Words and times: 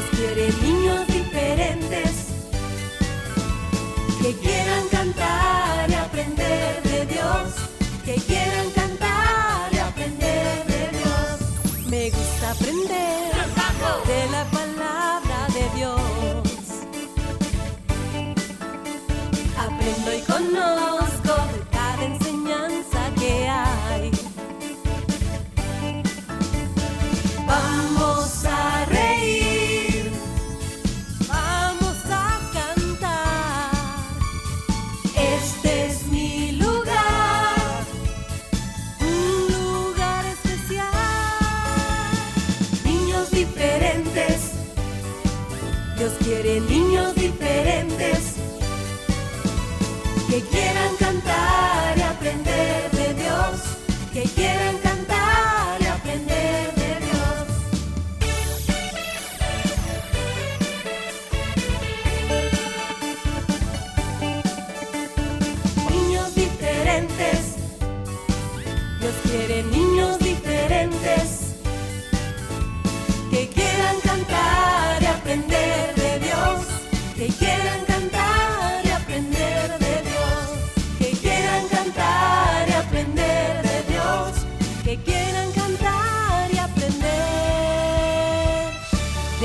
Dios 0.00 0.10
quiere 0.16 0.50
niños 0.62 1.09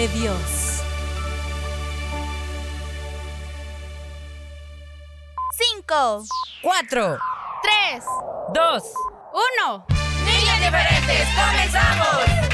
de 0.08 0.20
Dios. 0.20 0.36
Cinco, 5.53 6.23
Cuatro, 6.61 7.17
tres, 7.64 8.03
dos, 8.53 8.83
uno. 9.33 9.86
niños 10.26 10.58
diferentes, 10.59 11.28
comenzamos. 11.36 12.45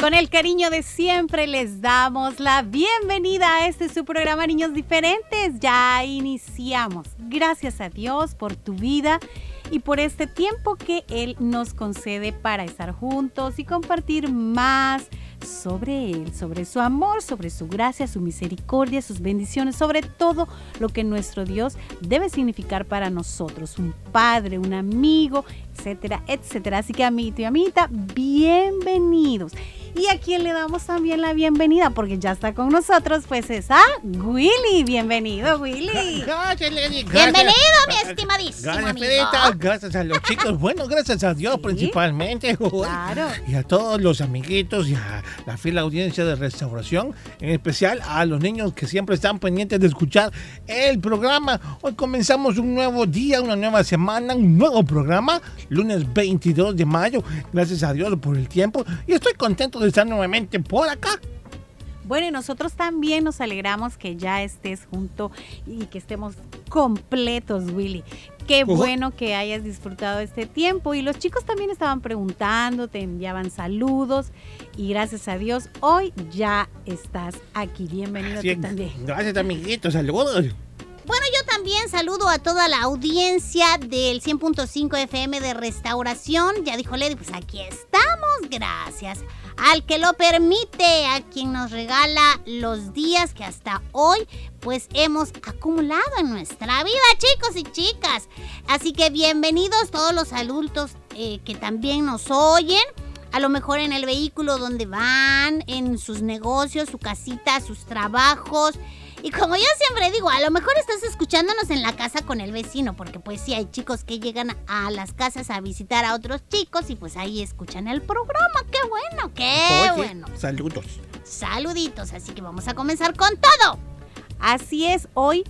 Con 0.00 0.14
el 0.14 0.30
cariño 0.30 0.70
de 0.70 0.82
siempre 0.82 1.46
les 1.46 1.82
damos 1.82 2.40
la 2.40 2.62
bienvenida 2.62 3.56
a 3.56 3.66
este 3.66 3.90
su 3.90 4.06
programa 4.06 4.46
Niños 4.46 4.72
Diferentes. 4.72 5.60
Ya 5.60 6.02
iniciamos. 6.04 7.06
Gracias 7.18 7.82
a 7.82 7.90
Dios 7.90 8.34
por 8.34 8.56
tu 8.56 8.72
vida 8.72 9.20
y 9.70 9.80
por 9.80 10.00
este 10.00 10.26
tiempo 10.26 10.76
que 10.76 11.04
Él 11.08 11.36
nos 11.38 11.74
concede 11.74 12.32
para 12.32 12.64
estar 12.64 12.92
juntos 12.92 13.58
y 13.58 13.64
compartir 13.64 14.30
más 14.30 15.08
sobre 15.46 16.10
Él, 16.10 16.34
sobre 16.34 16.64
su 16.64 16.80
amor, 16.80 17.22
sobre 17.22 17.50
su 17.50 17.66
gracia, 17.66 18.06
su 18.06 18.20
misericordia, 18.20 19.02
sus 19.02 19.20
bendiciones, 19.20 19.76
sobre 19.76 20.02
todo 20.02 20.48
lo 20.78 20.88
que 20.88 21.04
nuestro 21.04 21.44
Dios 21.44 21.74
debe 22.00 22.28
significar 22.28 22.84
para 22.84 23.10
nosotros, 23.10 23.78
un 23.78 23.94
padre, 24.12 24.58
un 24.58 24.72
amigo, 24.74 25.44
etcétera, 25.76 26.22
etcétera. 26.26 26.78
Así 26.78 26.92
que 26.92 27.04
amiguito 27.04 27.42
y 27.42 27.44
amiguita, 27.44 27.88
bienvenidos. 27.90 29.52
Y 29.96 30.06
a 30.06 30.20
quien 30.20 30.44
le 30.44 30.52
damos 30.52 30.84
también 30.84 31.20
la 31.20 31.32
bienvenida, 31.32 31.90
porque 31.90 32.16
ya 32.16 32.30
está 32.30 32.54
con 32.54 32.68
nosotros, 32.68 33.24
pues 33.26 33.50
es 33.50 33.72
a 33.72 33.80
Willy. 34.04 34.84
Bienvenido, 34.84 35.58
Willy. 35.58 36.22
Gracias, 36.24 36.72
Lenny. 36.72 37.02
Gracias. 37.02 37.32
Bienvenido, 37.32 37.54
mi 37.88 37.94
estimadísimo 38.10 38.72
Gracias, 38.72 38.90
amigo. 38.90 39.58
Gracias 39.58 39.96
a 39.96 40.04
los 40.04 40.22
chicos. 40.22 40.60
Bueno, 40.60 40.86
gracias 40.86 41.24
a 41.24 41.34
Dios 41.34 41.54
Sí. 41.56 41.60
principalmente. 41.62 42.56
Claro. 42.70 43.26
Y 43.48 43.54
a 43.56 43.62
todos 43.64 44.00
los 44.00 44.20
amiguitos 44.20 44.88
y 44.88 44.94
a 44.94 45.22
la 45.46 45.56
fiel 45.56 45.78
audiencia 45.78 46.24
de 46.24 46.34
restauración. 46.34 47.14
En 47.40 47.50
especial 47.50 48.00
a 48.06 48.24
los 48.26 48.40
niños 48.40 48.72
que 48.72 48.86
siempre 48.86 49.14
están 49.14 49.38
pendientes 49.38 49.80
de 49.80 49.86
escuchar 49.86 50.32
el 50.66 50.98
programa. 51.00 51.60
Hoy 51.82 51.94
comenzamos 51.94 52.58
un 52.58 52.74
nuevo 52.74 53.06
día, 53.06 53.40
una 53.40 53.56
nueva 53.56 53.84
semana, 53.84 54.34
un 54.34 54.58
nuevo 54.58 54.82
programa. 54.84 55.40
Lunes 55.68 56.12
22 56.12 56.76
de 56.76 56.84
mayo. 56.84 57.22
Gracias 57.52 57.82
a 57.82 57.92
Dios 57.92 58.16
por 58.20 58.36
el 58.36 58.48
tiempo. 58.48 58.84
Y 59.06 59.12
estoy 59.12 59.34
contento 59.34 59.78
de 59.78 59.88
estar 59.88 60.06
nuevamente 60.06 60.60
por 60.60 60.88
acá. 60.88 61.20
Bueno, 62.10 62.26
y 62.26 62.32
nosotros 62.32 62.72
también 62.72 63.22
nos 63.22 63.40
alegramos 63.40 63.96
que 63.96 64.16
ya 64.16 64.42
estés 64.42 64.84
junto 64.90 65.30
y 65.64 65.86
que 65.86 65.98
estemos 65.98 66.34
completos, 66.68 67.70
Willy. 67.70 68.02
Qué 68.50 68.64
bueno 68.64 69.12
que 69.12 69.36
hayas 69.36 69.62
disfrutado 69.62 70.18
este 70.18 70.44
tiempo. 70.44 70.92
Y 70.94 71.02
los 71.02 71.20
chicos 71.20 71.44
también 71.44 71.70
estaban 71.70 72.00
preguntando, 72.00 72.88
te 72.88 73.00
enviaban 73.00 73.48
saludos. 73.52 74.32
Y 74.76 74.88
gracias 74.88 75.28
a 75.28 75.38
Dios, 75.38 75.68
hoy 75.78 76.12
ya 76.32 76.68
estás 76.84 77.36
aquí. 77.54 77.86
Bienvenido 77.88 78.40
Así 78.40 78.56
tú 78.56 78.62
también. 78.62 78.90
Gracias, 79.06 79.36
amiguitos. 79.36 79.92
Saludos. 79.92 80.46
Bueno, 81.10 81.26
yo 81.36 81.44
también 81.44 81.88
saludo 81.88 82.28
a 82.28 82.38
toda 82.38 82.68
la 82.68 82.82
audiencia 82.82 83.66
del 83.80 84.22
100.5 84.22 84.96
FM 84.96 85.40
de 85.40 85.54
Restauración. 85.54 86.64
Ya 86.64 86.76
dijo 86.76 86.96
Lady, 86.96 87.16
pues 87.16 87.32
aquí 87.34 87.60
estamos, 87.62 88.48
gracias. 88.48 89.18
Al 89.56 89.84
que 89.84 89.98
lo 89.98 90.12
permite, 90.12 91.06
a 91.06 91.20
quien 91.22 91.52
nos 91.52 91.72
regala 91.72 92.40
los 92.46 92.92
días 92.92 93.34
que 93.34 93.42
hasta 93.42 93.82
hoy 93.90 94.28
pues 94.60 94.86
hemos 94.94 95.30
acumulado 95.30 96.00
en 96.20 96.30
nuestra 96.30 96.84
vida, 96.84 97.00
chicos 97.18 97.56
y 97.56 97.64
chicas. 97.64 98.28
Así 98.68 98.92
que 98.92 99.10
bienvenidos 99.10 99.90
todos 99.90 100.14
los 100.14 100.32
adultos 100.32 100.92
eh, 101.16 101.40
que 101.44 101.56
también 101.56 102.06
nos 102.06 102.30
oyen. 102.30 102.84
A 103.32 103.40
lo 103.40 103.48
mejor 103.48 103.80
en 103.80 103.92
el 103.92 104.06
vehículo 104.06 104.58
donde 104.58 104.86
van, 104.86 105.64
en 105.66 105.98
sus 105.98 106.22
negocios, 106.22 106.88
su 106.88 106.98
casita, 106.98 107.60
sus 107.60 107.84
trabajos. 107.84 108.74
Y 109.22 109.30
como 109.30 109.54
yo 109.56 109.62
siempre 109.76 110.10
digo, 110.10 110.30
a 110.30 110.40
lo 110.40 110.50
mejor 110.50 110.72
estás 110.78 111.02
escuchándonos 111.02 111.68
en 111.70 111.82
la 111.82 111.94
casa 111.94 112.22
con 112.22 112.40
el 112.40 112.52
vecino, 112.52 112.96
porque 112.96 113.18
pues 113.18 113.40
sí 113.40 113.54
hay 113.54 113.66
chicos 113.70 114.04
que 114.04 114.18
llegan 114.18 114.56
a 114.66 114.90
las 114.90 115.12
casas 115.12 115.50
a 115.50 115.60
visitar 115.60 116.04
a 116.04 116.14
otros 116.14 116.42
chicos 116.48 116.88
y 116.88 116.96
pues 116.96 117.16
ahí 117.16 117.42
escuchan 117.42 117.86
el 117.86 118.00
programa. 118.00 118.64
¡Qué 118.70 118.78
bueno, 118.88 119.34
qué 119.34 119.54
Oye, 119.82 119.92
bueno! 119.96 120.26
Saludos. 120.36 120.86
Saluditos, 121.24 122.12
así 122.12 122.32
que 122.32 122.40
vamos 122.40 122.66
a 122.68 122.74
comenzar 122.74 123.14
con 123.14 123.30
todo. 123.36 123.78
Así 124.40 124.86
es, 124.86 125.06
hoy 125.14 125.44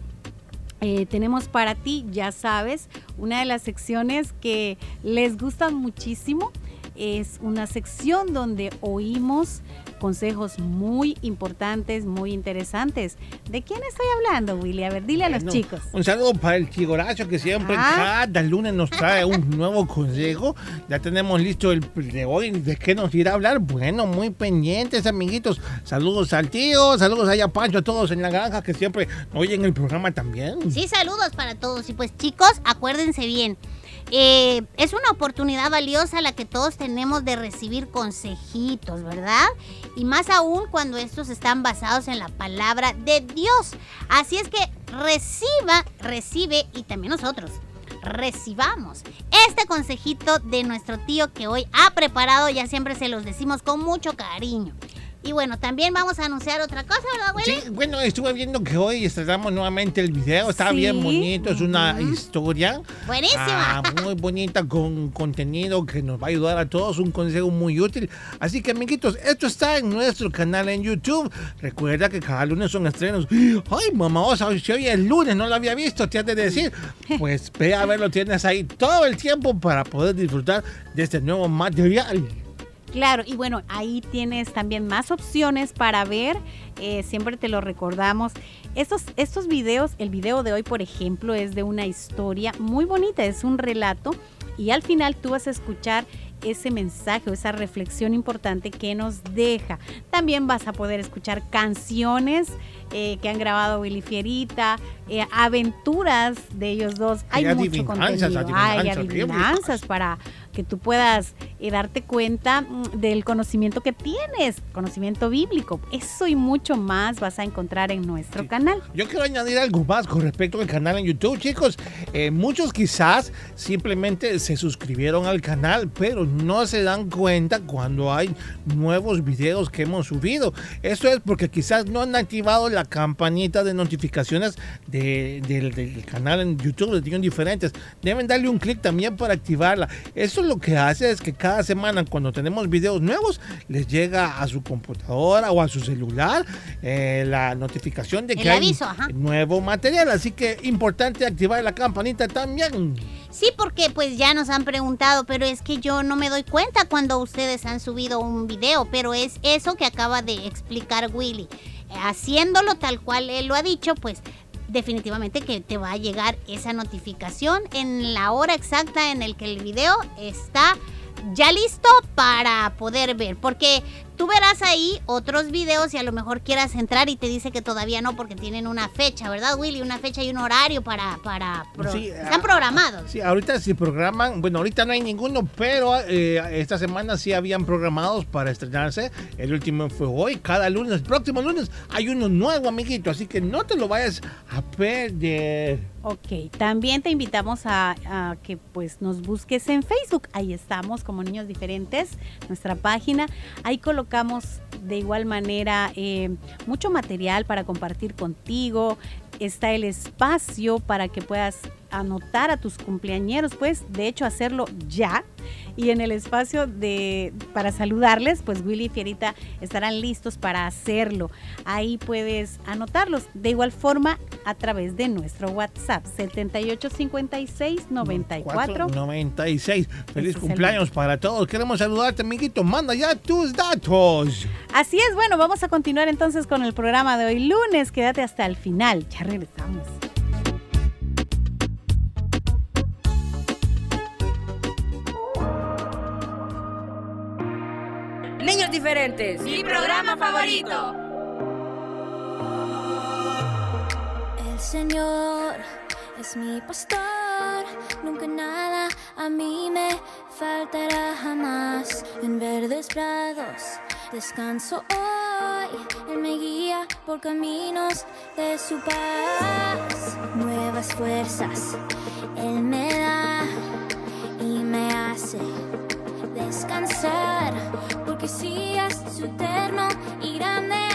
eh, 0.80 1.06
tenemos 1.06 1.46
para 1.46 1.74
ti, 1.74 2.06
ya 2.10 2.32
sabes, 2.32 2.88
una 3.18 3.38
de 3.38 3.44
las 3.44 3.62
secciones 3.62 4.32
que 4.40 4.78
les 5.02 5.38
gustan 5.38 5.74
muchísimo. 5.74 6.52
Es 6.96 7.38
una 7.40 7.66
sección 7.66 8.34
donde 8.34 8.72
oímos 8.80 9.60
consejos 10.00 10.58
muy 10.58 11.16
importantes, 11.22 12.04
muy 12.06 12.32
interesantes. 12.32 13.16
¿De 13.48 13.62
quién 13.62 13.80
estoy 13.88 14.06
hablando, 14.16 14.56
Willy? 14.56 14.82
A 14.84 14.90
ver, 14.90 15.06
dile 15.06 15.24
a 15.24 15.28
los 15.28 15.44
Bueno, 15.44 15.52
chicos. 15.52 15.80
Un 15.92 16.02
saludo 16.02 16.32
para 16.34 16.56
el 16.56 16.68
Chigorazo 16.70 17.28
que 17.28 17.38
siempre 17.38 17.76
Ah. 17.78 18.24
cada 18.26 18.42
lunes 18.42 18.74
nos 18.74 18.90
trae 18.90 19.24
un 19.24 19.48
nuevo 19.50 19.86
consejo. 19.86 20.56
Ya 20.88 20.98
tenemos 20.98 21.40
listo 21.40 21.70
el 21.70 21.80
de 21.94 22.24
hoy. 22.24 22.50
¿De 22.50 22.76
qué 22.76 22.94
nos 22.94 23.14
irá 23.14 23.30
a 23.32 23.34
hablar? 23.34 23.60
Bueno, 23.60 24.06
muy 24.06 24.30
pendientes, 24.30 25.06
amiguitos. 25.06 25.60
Saludos 25.84 26.32
al 26.32 26.50
tío, 26.50 26.98
saludos 26.98 27.28
allá 27.28 27.44
a 27.44 27.48
Pancho, 27.48 27.78
a 27.78 27.82
todos 27.82 28.10
en 28.10 28.22
la 28.22 28.30
granja 28.30 28.62
que 28.62 28.74
siempre 28.74 29.06
oyen 29.34 29.64
el 29.64 29.72
programa 29.72 30.10
también. 30.12 30.72
Sí, 30.72 30.88
saludos 30.88 31.30
para 31.36 31.54
todos. 31.54 31.88
Y 31.88 31.92
pues 31.92 32.16
chicos, 32.16 32.52
acuérdense 32.64 33.26
bien. 33.26 33.56
Eh, 34.10 34.62
es 34.76 34.92
una 34.92 35.10
oportunidad 35.10 35.70
valiosa 35.70 36.20
la 36.20 36.32
que 36.32 36.44
todos 36.44 36.76
tenemos 36.76 37.24
de 37.24 37.36
recibir 37.36 37.88
consejitos, 37.88 39.02
¿verdad? 39.02 39.46
Y 39.96 40.04
más 40.04 40.30
aún 40.30 40.64
cuando 40.70 40.96
estos 40.96 41.28
están 41.28 41.62
basados 41.62 42.08
en 42.08 42.18
la 42.18 42.28
palabra 42.28 42.92
de 42.92 43.20
Dios. 43.20 43.72
Así 44.08 44.36
es 44.36 44.48
que 44.48 44.58
reciba, 44.92 45.84
recibe 46.00 46.66
y 46.74 46.82
también 46.82 47.12
nosotros 47.12 47.50
recibamos 48.02 49.02
este 49.46 49.66
consejito 49.66 50.38
de 50.38 50.64
nuestro 50.64 50.98
tío 50.98 51.32
que 51.32 51.46
hoy 51.46 51.66
ha 51.72 51.90
preparado, 51.92 52.48
ya 52.48 52.66
siempre 52.66 52.94
se 52.94 53.08
los 53.08 53.24
decimos 53.24 53.62
con 53.62 53.80
mucho 53.80 54.14
cariño. 54.14 54.74
Y 55.22 55.32
bueno, 55.32 55.58
también 55.58 55.92
vamos 55.92 56.18
a 56.18 56.24
anunciar 56.24 56.62
otra 56.62 56.82
cosa, 56.84 57.02
¿verdad, 57.14 57.34
Willy? 57.36 57.60
Sí, 57.60 57.68
bueno, 57.70 58.00
estuve 58.00 58.32
viendo 58.32 58.64
que 58.64 58.78
hoy 58.78 59.04
estrenamos 59.04 59.52
nuevamente 59.52 60.00
el 60.00 60.12
video. 60.12 60.48
Está 60.48 60.70
Sí. 60.70 60.76
bien 60.76 61.02
bonito, 61.02 61.50
es 61.50 61.60
una 61.60 62.00
historia. 62.00 62.80
Buenísima. 63.06 63.44
Ah, 63.46 63.82
muy 64.02 64.14
bonita, 64.16 64.64
con 64.66 65.10
contenido 65.10 65.84
que 65.84 66.02
nos 66.02 66.18
va 66.22 66.28
a 66.28 66.30
ayudar 66.30 66.56
a 66.56 66.70
todos. 66.70 66.98
Un 66.98 67.10
consejo 67.10 67.50
muy 67.50 67.78
útil. 67.80 68.08
Así 68.38 68.62
que, 68.62 68.70
amiguitos, 68.70 69.16
esto 69.22 69.46
está 69.46 69.76
en 69.76 69.90
nuestro 69.90 70.30
canal 70.30 70.70
en 70.70 70.82
YouTube. 70.82 71.30
Recuerda 71.60 72.08
que 72.08 72.20
cada 72.20 72.46
lunes 72.46 72.70
son 72.70 72.86
estrenos. 72.86 73.26
Ay, 73.30 73.90
mamá, 73.92 74.22
o 74.22 74.34
sea, 74.36 74.48
si 74.58 74.72
hoy 74.72 74.86
es 74.86 74.98
lunes, 74.98 75.36
no 75.36 75.46
lo 75.46 75.54
había 75.54 75.74
visto, 75.74 76.08
te 76.08 76.18
has 76.18 76.24
de 76.26 76.34
decir. 76.34 76.72
Pues 77.18 77.52
ve 77.58 77.74
a 77.74 77.84
verlo, 77.84 78.08
tienes 78.08 78.44
ahí 78.46 78.64
todo 78.64 79.04
el 79.04 79.16
tiempo 79.18 79.58
para 79.58 79.84
poder 79.84 80.14
disfrutar 80.14 80.62
de 80.94 81.02
este 81.02 81.20
nuevo 81.20 81.46
material. 81.48 82.24
Claro, 82.92 83.22
y 83.26 83.36
bueno, 83.36 83.62
ahí 83.68 84.02
tienes 84.10 84.52
también 84.52 84.86
más 84.86 85.10
opciones 85.10 85.72
para 85.72 86.04
ver, 86.04 86.36
eh, 86.80 87.02
siempre 87.02 87.36
te 87.36 87.48
lo 87.48 87.60
recordamos. 87.60 88.32
Estos, 88.74 89.04
estos 89.16 89.46
videos, 89.46 89.92
el 89.98 90.10
video 90.10 90.42
de 90.42 90.52
hoy, 90.52 90.62
por 90.62 90.82
ejemplo, 90.82 91.34
es 91.34 91.54
de 91.54 91.62
una 91.62 91.86
historia 91.86 92.52
muy 92.58 92.84
bonita, 92.84 93.24
es 93.24 93.44
un 93.44 93.58
relato, 93.58 94.14
y 94.58 94.70
al 94.70 94.82
final 94.82 95.16
tú 95.16 95.30
vas 95.30 95.46
a 95.46 95.50
escuchar 95.50 96.04
ese 96.42 96.70
mensaje 96.70 97.30
o 97.30 97.32
esa 97.32 97.52
reflexión 97.52 98.14
importante 98.14 98.70
que 98.70 98.94
nos 98.94 99.22
deja. 99.34 99.78
También 100.10 100.46
vas 100.46 100.66
a 100.66 100.72
poder 100.72 101.00
escuchar 101.00 101.42
canciones 101.50 102.48
eh, 102.92 103.18
que 103.20 103.28
han 103.28 103.38
grabado 103.38 103.80
Willy 103.80 104.00
Fierita, 104.00 104.78
eh, 105.08 105.26
aventuras 105.32 106.38
de 106.54 106.70
ellos 106.70 106.94
dos. 106.96 107.20
Hay 107.30 107.44
Hay 107.44 107.54
mucho 107.54 107.68
adivinanzas, 107.70 107.86
contenido. 107.86 108.56
Hay 108.56 108.78
adivinanzas, 108.88 109.08
bien 109.08 109.30
adivinanzas 109.30 109.80
para 109.82 110.18
que 110.52 110.64
tú 110.64 110.78
puedas 110.78 111.34
eh, 111.60 111.70
darte 111.70 112.02
cuenta 112.02 112.62
mm, 112.62 113.00
del 113.00 113.24
conocimiento 113.24 113.80
que 113.82 113.92
tienes, 113.92 114.56
conocimiento 114.72 115.30
bíblico. 115.30 115.80
Eso 115.92 116.26
y 116.26 116.34
mucho 116.36 116.76
más 116.76 117.20
vas 117.20 117.38
a 117.38 117.44
encontrar 117.44 117.92
en 117.92 118.06
nuestro 118.06 118.42
Sí. 118.42 118.48
canal. 118.48 118.82
Yo 118.94 119.06
quiero 119.06 119.22
añadir 119.24 119.58
algo 119.58 119.84
más 119.84 120.06
con 120.06 120.22
respecto 120.22 120.60
al 120.60 120.66
canal 120.66 120.98
en 120.98 121.04
YouTube, 121.04 121.38
chicos. 121.38 121.76
Eh, 122.12 122.30
muchos 122.30 122.72
quizás 122.72 123.32
simplemente 123.54 124.38
se 124.38 124.56
suscribieron 124.56 125.26
al 125.26 125.40
canal, 125.40 125.88
pero 125.88 126.24
no 126.24 126.66
se 126.66 126.82
dan 126.82 127.08
cuenta 127.10 127.60
cuando 127.60 128.12
hay 128.12 128.34
nuevos 128.64 129.22
videos 129.24 129.70
que 129.70 129.82
hemos 129.82 130.06
subido. 130.08 130.52
Esto 130.82 131.08
es 131.08 131.20
porque 131.24 131.48
quizás 131.48 131.86
no 131.86 132.00
han 132.00 132.16
activado 132.16 132.68
la 132.68 132.84
campanita 132.84 133.62
de 133.64 133.74
notificaciones 133.74 134.56
de- 134.86 135.42
del, 135.46 135.72
del 135.72 136.04
canal 136.04 136.40
en 136.40 136.58
YouTube 136.58 137.00
de 137.00 137.20
Diferentes. 137.20 137.72
Deben 138.02 138.26
darle 138.26 138.48
un 138.48 138.58
clic 138.58 138.80
también 138.80 139.16
para 139.16 139.34
activarla. 139.34 139.88
Eso 140.14 140.39
lo 140.42 140.58
que 140.58 140.76
hace 140.76 141.10
es 141.10 141.20
que 141.20 141.32
cada 141.32 141.62
semana 141.62 142.04
cuando 142.04 142.32
tenemos 142.32 142.68
videos 142.68 143.00
nuevos, 143.00 143.40
les 143.68 143.86
llega 143.86 144.40
a 144.40 144.46
su 144.46 144.62
computadora 144.62 145.50
o 145.52 145.60
a 145.60 145.68
su 145.68 145.80
celular 145.80 146.44
eh, 146.82 147.24
la 147.26 147.54
notificación 147.54 148.26
de 148.26 148.34
El 148.34 148.42
que 148.42 148.50
hay 148.50 148.56
aviso, 148.58 148.86
nuevo 149.14 149.60
material. 149.60 150.08
Así 150.10 150.32
que 150.32 150.58
importante 150.62 151.26
activar 151.26 151.62
la 151.62 151.72
campanita 151.72 152.28
también. 152.28 152.96
Sí, 153.30 153.52
porque 153.56 153.90
pues 153.90 154.16
ya 154.16 154.34
nos 154.34 154.50
han 154.50 154.64
preguntado, 154.64 155.24
pero 155.24 155.46
es 155.46 155.62
que 155.62 155.78
yo 155.78 156.02
no 156.02 156.16
me 156.16 156.30
doy 156.30 156.42
cuenta 156.42 156.86
cuando 156.86 157.18
ustedes 157.18 157.64
han 157.64 157.80
subido 157.80 158.18
un 158.18 158.46
video, 158.46 158.88
pero 158.90 159.14
es 159.14 159.38
eso 159.42 159.76
que 159.76 159.86
acaba 159.86 160.20
de 160.22 160.46
explicar 160.46 161.10
Willy. 161.12 161.48
Haciéndolo 162.02 162.76
tal 162.76 163.00
cual 163.00 163.30
él 163.30 163.46
lo 163.46 163.54
ha 163.54 163.62
dicho, 163.62 163.94
pues 163.94 164.22
definitivamente 164.70 165.40
que 165.40 165.60
te 165.60 165.76
va 165.76 165.92
a 165.92 165.96
llegar 165.96 166.36
esa 166.48 166.72
notificación 166.72 167.62
en 167.72 168.14
la 168.14 168.32
hora 168.32 168.54
exacta 168.54 169.10
en 169.10 169.22
el 169.22 169.36
que 169.36 169.46
el 169.46 169.62
video 169.62 169.94
está 170.18 170.76
ya 171.34 171.52
listo 171.52 171.88
para 172.14 172.74
poder 172.78 173.14
ver, 173.14 173.36
porque 173.36 173.82
tú 174.20 174.26
verás 174.26 174.60
ahí 174.60 175.00
otros 175.06 175.50
videos 175.50 175.94
y 175.94 175.96
a 175.96 176.02
lo 176.02 176.12
mejor 176.12 176.42
quieras 176.42 176.74
entrar 176.74 177.08
y 177.08 177.16
te 177.16 177.26
dice 177.26 177.50
que 177.50 177.62
todavía 177.62 178.02
no 178.02 178.16
porque 178.16 178.36
tienen 178.36 178.66
una 178.66 178.90
fecha, 178.90 179.30
¿verdad, 179.30 179.58
Willy? 179.58 179.80
Una 179.80 179.96
fecha 179.96 180.22
y 180.22 180.28
un 180.28 180.36
horario 180.36 180.82
para 180.82 181.18
para 181.24 181.64
pro- 181.74 181.90
Sí, 181.90 182.08
están 182.08 182.40
ah, 182.40 182.42
programados. 182.42 183.10
Sí, 183.10 183.22
ahorita 183.22 183.58
si 183.60 183.72
programan, 183.72 184.42
bueno, 184.42 184.58
ahorita 184.58 184.84
no 184.84 184.92
hay 184.92 185.00
ninguno, 185.00 185.48
pero 185.56 185.98
eh, 186.00 186.60
esta 186.60 186.76
semana 186.76 187.16
sí 187.16 187.32
habían 187.32 187.64
programados 187.64 188.26
para 188.26 188.50
estrenarse. 188.50 189.10
El 189.38 189.54
último 189.54 189.88
fue 189.88 190.06
hoy, 190.06 190.36
cada 190.36 190.68
lunes, 190.68 190.92
el 190.92 191.02
próximo 191.02 191.40
lunes 191.40 191.70
hay 191.88 192.10
uno 192.10 192.28
nuevo, 192.28 192.68
amiguito, 192.68 193.08
así 193.10 193.26
que 193.26 193.40
no 193.40 193.64
te 193.64 193.74
lo 193.74 193.88
vayas 193.88 194.20
a 194.50 194.60
perder. 194.60 195.78
Ok, 196.02 196.50
también 196.56 197.02
te 197.02 197.10
invitamos 197.10 197.66
a, 197.66 197.94
a 198.06 198.36
que 198.42 198.56
pues 198.56 199.00
nos 199.00 199.20
busques 199.22 199.68
en 199.68 199.82
Facebook. 199.82 200.28
Ahí 200.32 200.52
estamos 200.54 201.04
como 201.04 201.22
Niños 201.22 201.46
Diferentes, 201.46 202.10
nuestra 202.48 202.74
página. 202.74 203.26
Ahí 203.64 203.76
colocamos 203.78 204.09
de 204.82 204.98
igual 204.98 205.24
manera 205.24 205.92
eh, 205.96 206.30
mucho 206.66 206.90
material 206.90 207.44
para 207.44 207.64
compartir 207.64 208.14
contigo. 208.14 208.98
Está 209.38 209.72
el 209.72 209.84
espacio 209.84 210.80
para 210.80 211.08
que 211.08 211.22
puedas 211.22 211.60
anotar 211.90 212.50
a 212.50 212.56
tus 212.56 212.78
cumpleañeros, 212.78 213.54
pues 213.54 213.84
de 213.90 214.06
hecho 214.08 214.24
hacerlo 214.24 214.66
ya. 214.88 215.24
Y 215.76 215.90
en 215.90 216.00
el 216.00 216.12
espacio 216.12 216.66
de 216.66 217.32
para 217.54 217.72
saludarles, 217.72 218.42
pues 218.42 218.62
Willy 218.64 218.86
y 218.86 218.88
Fierita 218.88 219.34
estarán 219.60 220.00
listos 220.00 220.36
para 220.36 220.66
hacerlo. 220.66 221.30
Ahí 221.64 221.96
puedes 221.96 222.60
anotarlos. 222.66 223.24
De 223.34 223.50
igual 223.50 223.72
forma, 223.72 224.18
a 224.44 224.54
través 224.54 224.96
de 224.96 225.08
nuestro 225.08 225.50
WhatsApp 225.50 226.04
7856 226.04 227.90
94 227.90 228.88
96. 228.88 229.88
Feliz 230.12 230.34
el 230.34 230.40
cumpleaños 230.40 230.90
para 230.90 231.18
todos. 231.18 231.46
Queremos 231.46 231.78
saludarte, 231.78 232.22
amiguito. 232.22 232.64
Manda 232.64 232.94
ya 232.94 233.14
tus 233.14 233.52
datos. 233.52 234.46
Así 234.74 234.98
es, 234.98 235.14
bueno, 235.14 235.38
vamos 235.38 235.62
a 235.62 235.68
continuar 235.68 236.08
entonces 236.08 236.46
con 236.46 236.64
el 236.64 236.72
programa 236.74 237.16
de 237.16 237.26
hoy 237.26 237.46
lunes. 237.46 237.92
Quédate 237.92 238.22
hasta 238.22 238.46
el 238.46 238.56
final. 238.56 239.08
Ya 239.08 239.20
regresamos. 239.20 240.09
Diferentes. 248.80 249.42
Mi 249.42 249.62
programa 249.62 250.16
favorito. 250.16 250.94
El 254.50 254.58
Señor 254.58 255.56
es 256.18 256.34
mi 256.34 256.62
pastor, 256.62 257.66
nunca 258.02 258.26
nada 258.26 258.88
a 259.18 259.28
mí 259.28 259.70
me 259.70 259.90
faltará 260.30 261.14
jamás. 261.22 262.06
En 262.22 262.38
verdes 262.38 262.86
prados 262.86 263.78
descanso 264.12 264.82
hoy, 264.88 265.68
Él 266.10 266.18
me 266.18 266.38
guía 266.38 266.86
por 267.04 267.20
caminos 267.20 268.06
de 268.34 268.58
su 268.58 268.80
paz. 268.80 270.16
Nuevas 270.36 270.94
fuerzas 270.94 271.76
Él 272.36 272.62
me 272.62 272.88
da 272.88 273.44
y 274.40 274.64
me 274.64 274.90
hace 274.90 275.38
descansar, 276.34 277.52
porque 278.06 278.26
sí 278.26 278.74
es 278.76 278.79
eterno 279.24 279.88
y 280.22 280.38
grande 280.38 280.89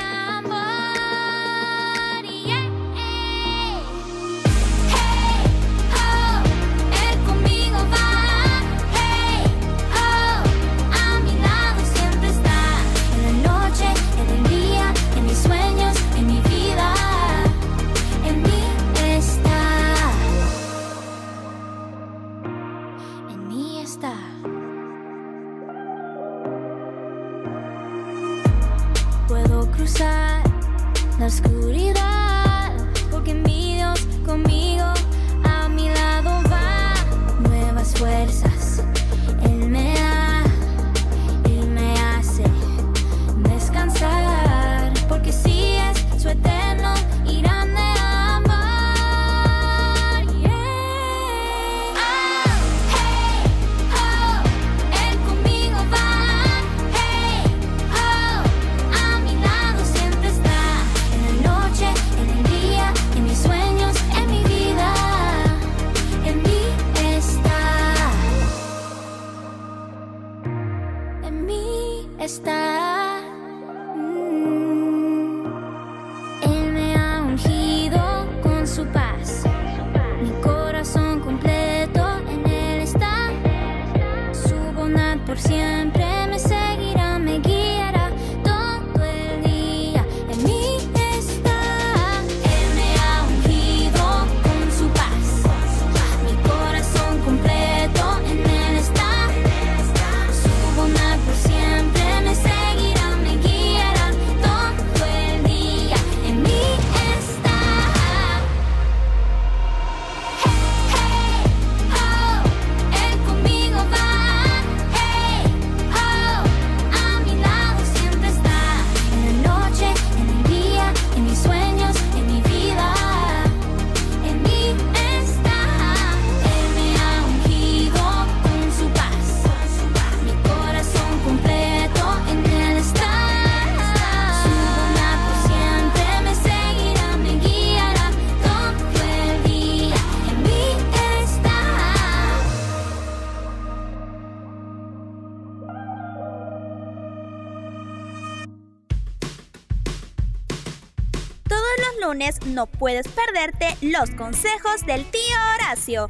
cruzar 29.86 30.42
la 31.20 31.28
oscuridad 31.28 32.72
porque 33.12 33.36
mi 33.36 33.76
Dios 33.76 34.00
conmigo 34.26 34.75
no 152.48 152.66
puedes 152.66 153.08
perderte 153.08 153.76
los 153.82 154.10
consejos 154.12 154.86
del 154.86 155.06
tío 155.06 155.36
Horacio. 155.56 156.10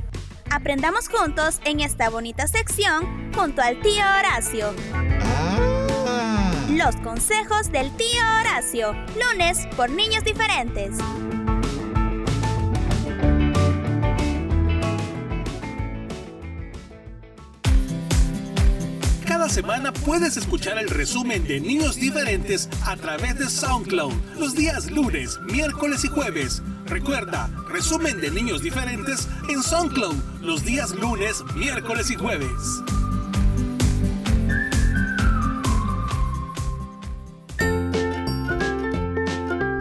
Aprendamos 0.50 1.10
juntos 1.10 1.60
en 1.66 1.82
esta 1.82 2.10
bonita 2.10 2.48
sección 2.48 3.34
junto 3.36 3.62
al 3.62 3.82
tío 3.82 4.04
Horacio. 4.20 4.74
Los 6.70 6.96
consejos 6.98 7.72
del 7.72 7.92
tío 7.98 8.22
Horacio. 8.40 8.94
Lunes 9.20 9.68
por 9.76 9.90
niños 9.90 10.24
diferentes. 10.24 10.92
Cada 19.46 19.54
semana 19.54 19.94
puedes 19.94 20.38
escuchar 20.38 20.80
el 20.80 20.90
resumen 20.90 21.48
de 21.48 21.60
Niños 21.60 21.98
Diferentes 21.98 22.68
a 22.84 22.96
través 22.96 23.38
de 23.38 23.48
SoundCloud 23.48 24.12
los 24.40 24.56
días 24.56 24.90
lunes, 24.90 25.40
miércoles 25.42 26.04
y 26.04 26.08
jueves. 26.08 26.64
Recuerda, 26.88 27.48
resumen 27.70 28.20
de 28.20 28.32
Niños 28.32 28.64
Diferentes 28.64 29.28
en 29.48 29.62
SoundCloud 29.62 30.16
los 30.42 30.66
días 30.66 30.96
lunes, 30.96 31.44
miércoles 31.54 32.10
y 32.10 32.16
jueves. 32.16 32.50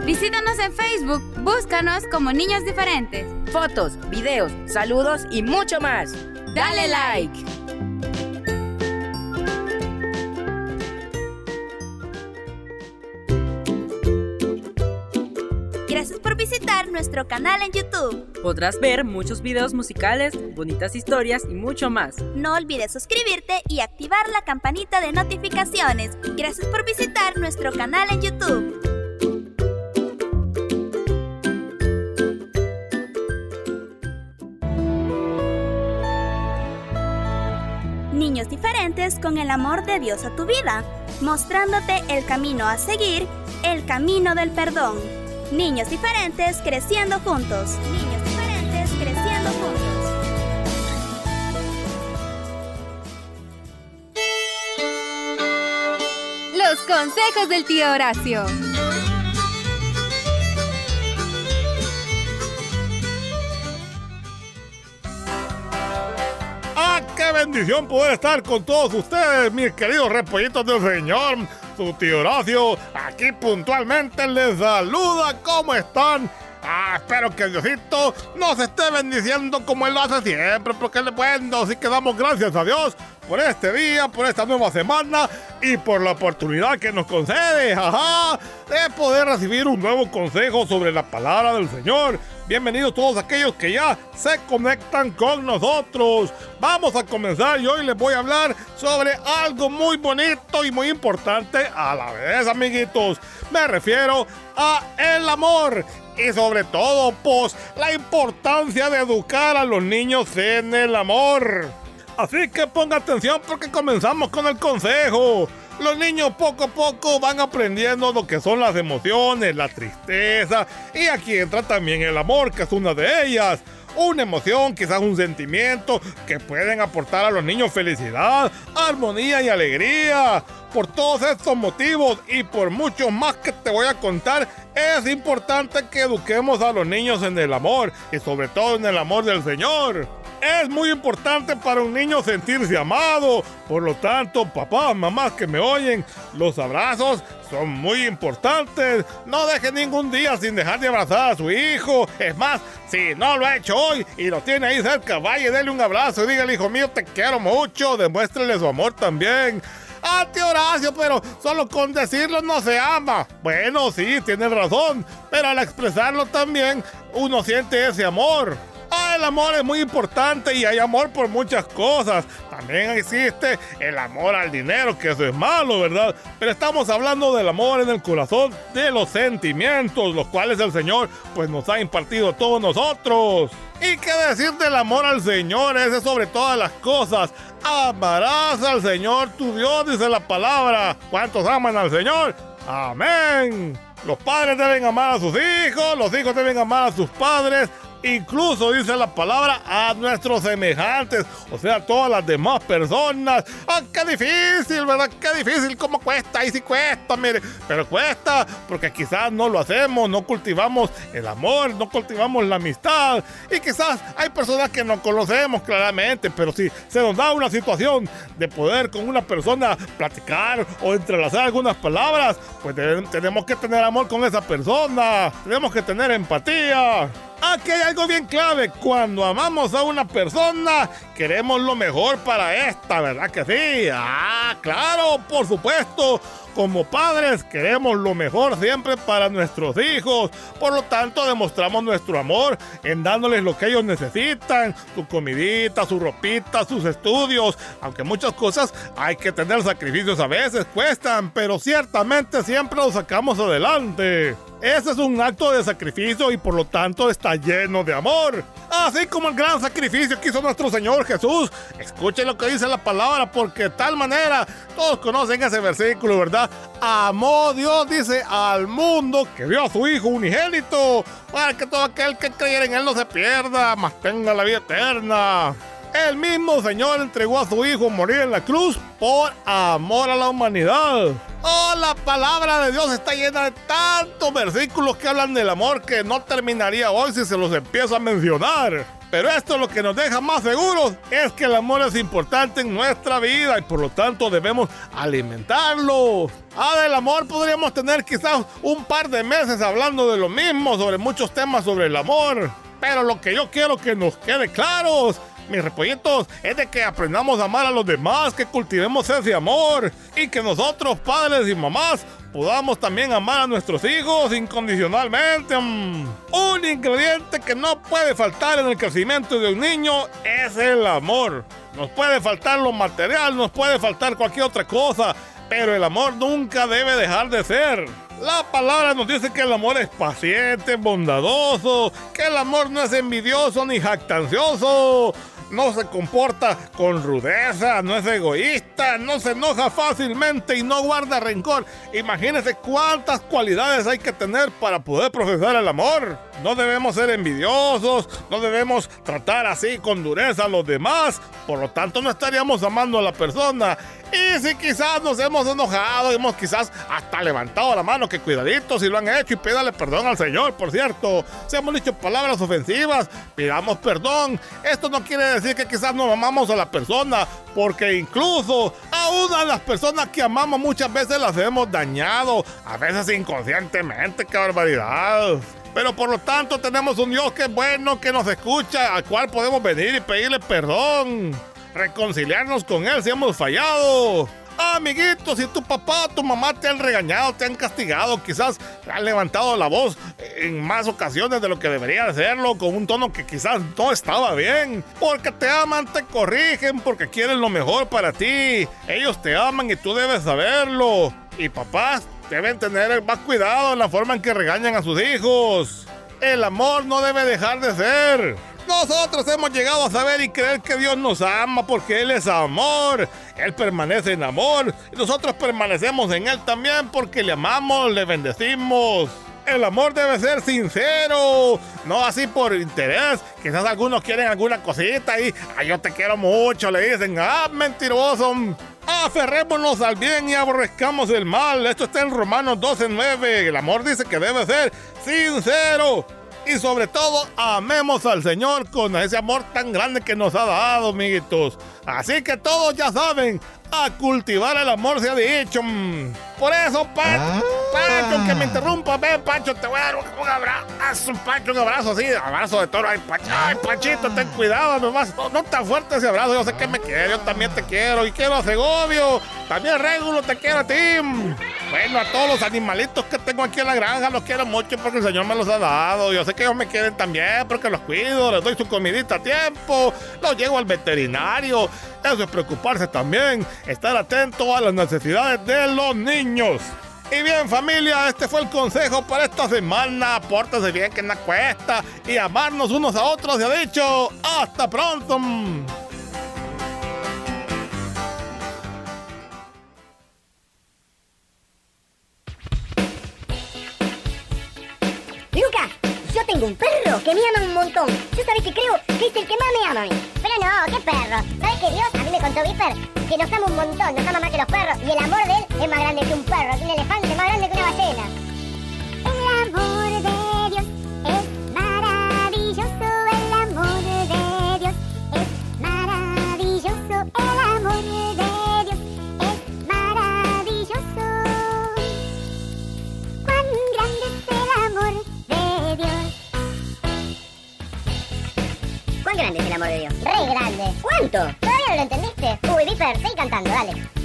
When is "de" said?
24.99-25.13, 39.85-40.01, 88.69-88.89, 108.91-108.99, 122.93-123.27, 150.79-150.87, 178.73-178.91, 218.37-218.47, 255.51-255.63, 257.83-257.93, 263.63-263.69, 282.65-282.71, 283.45-283.51, 299.07-299.23, 300.11-300.17, 306.57-306.67, 319.39-319.53, 327.29-327.43, 369.39-369.45, 391.41-391.49, 407.59-407.75, 452.59-452.67, 475.45-475.67, 505.25-505.33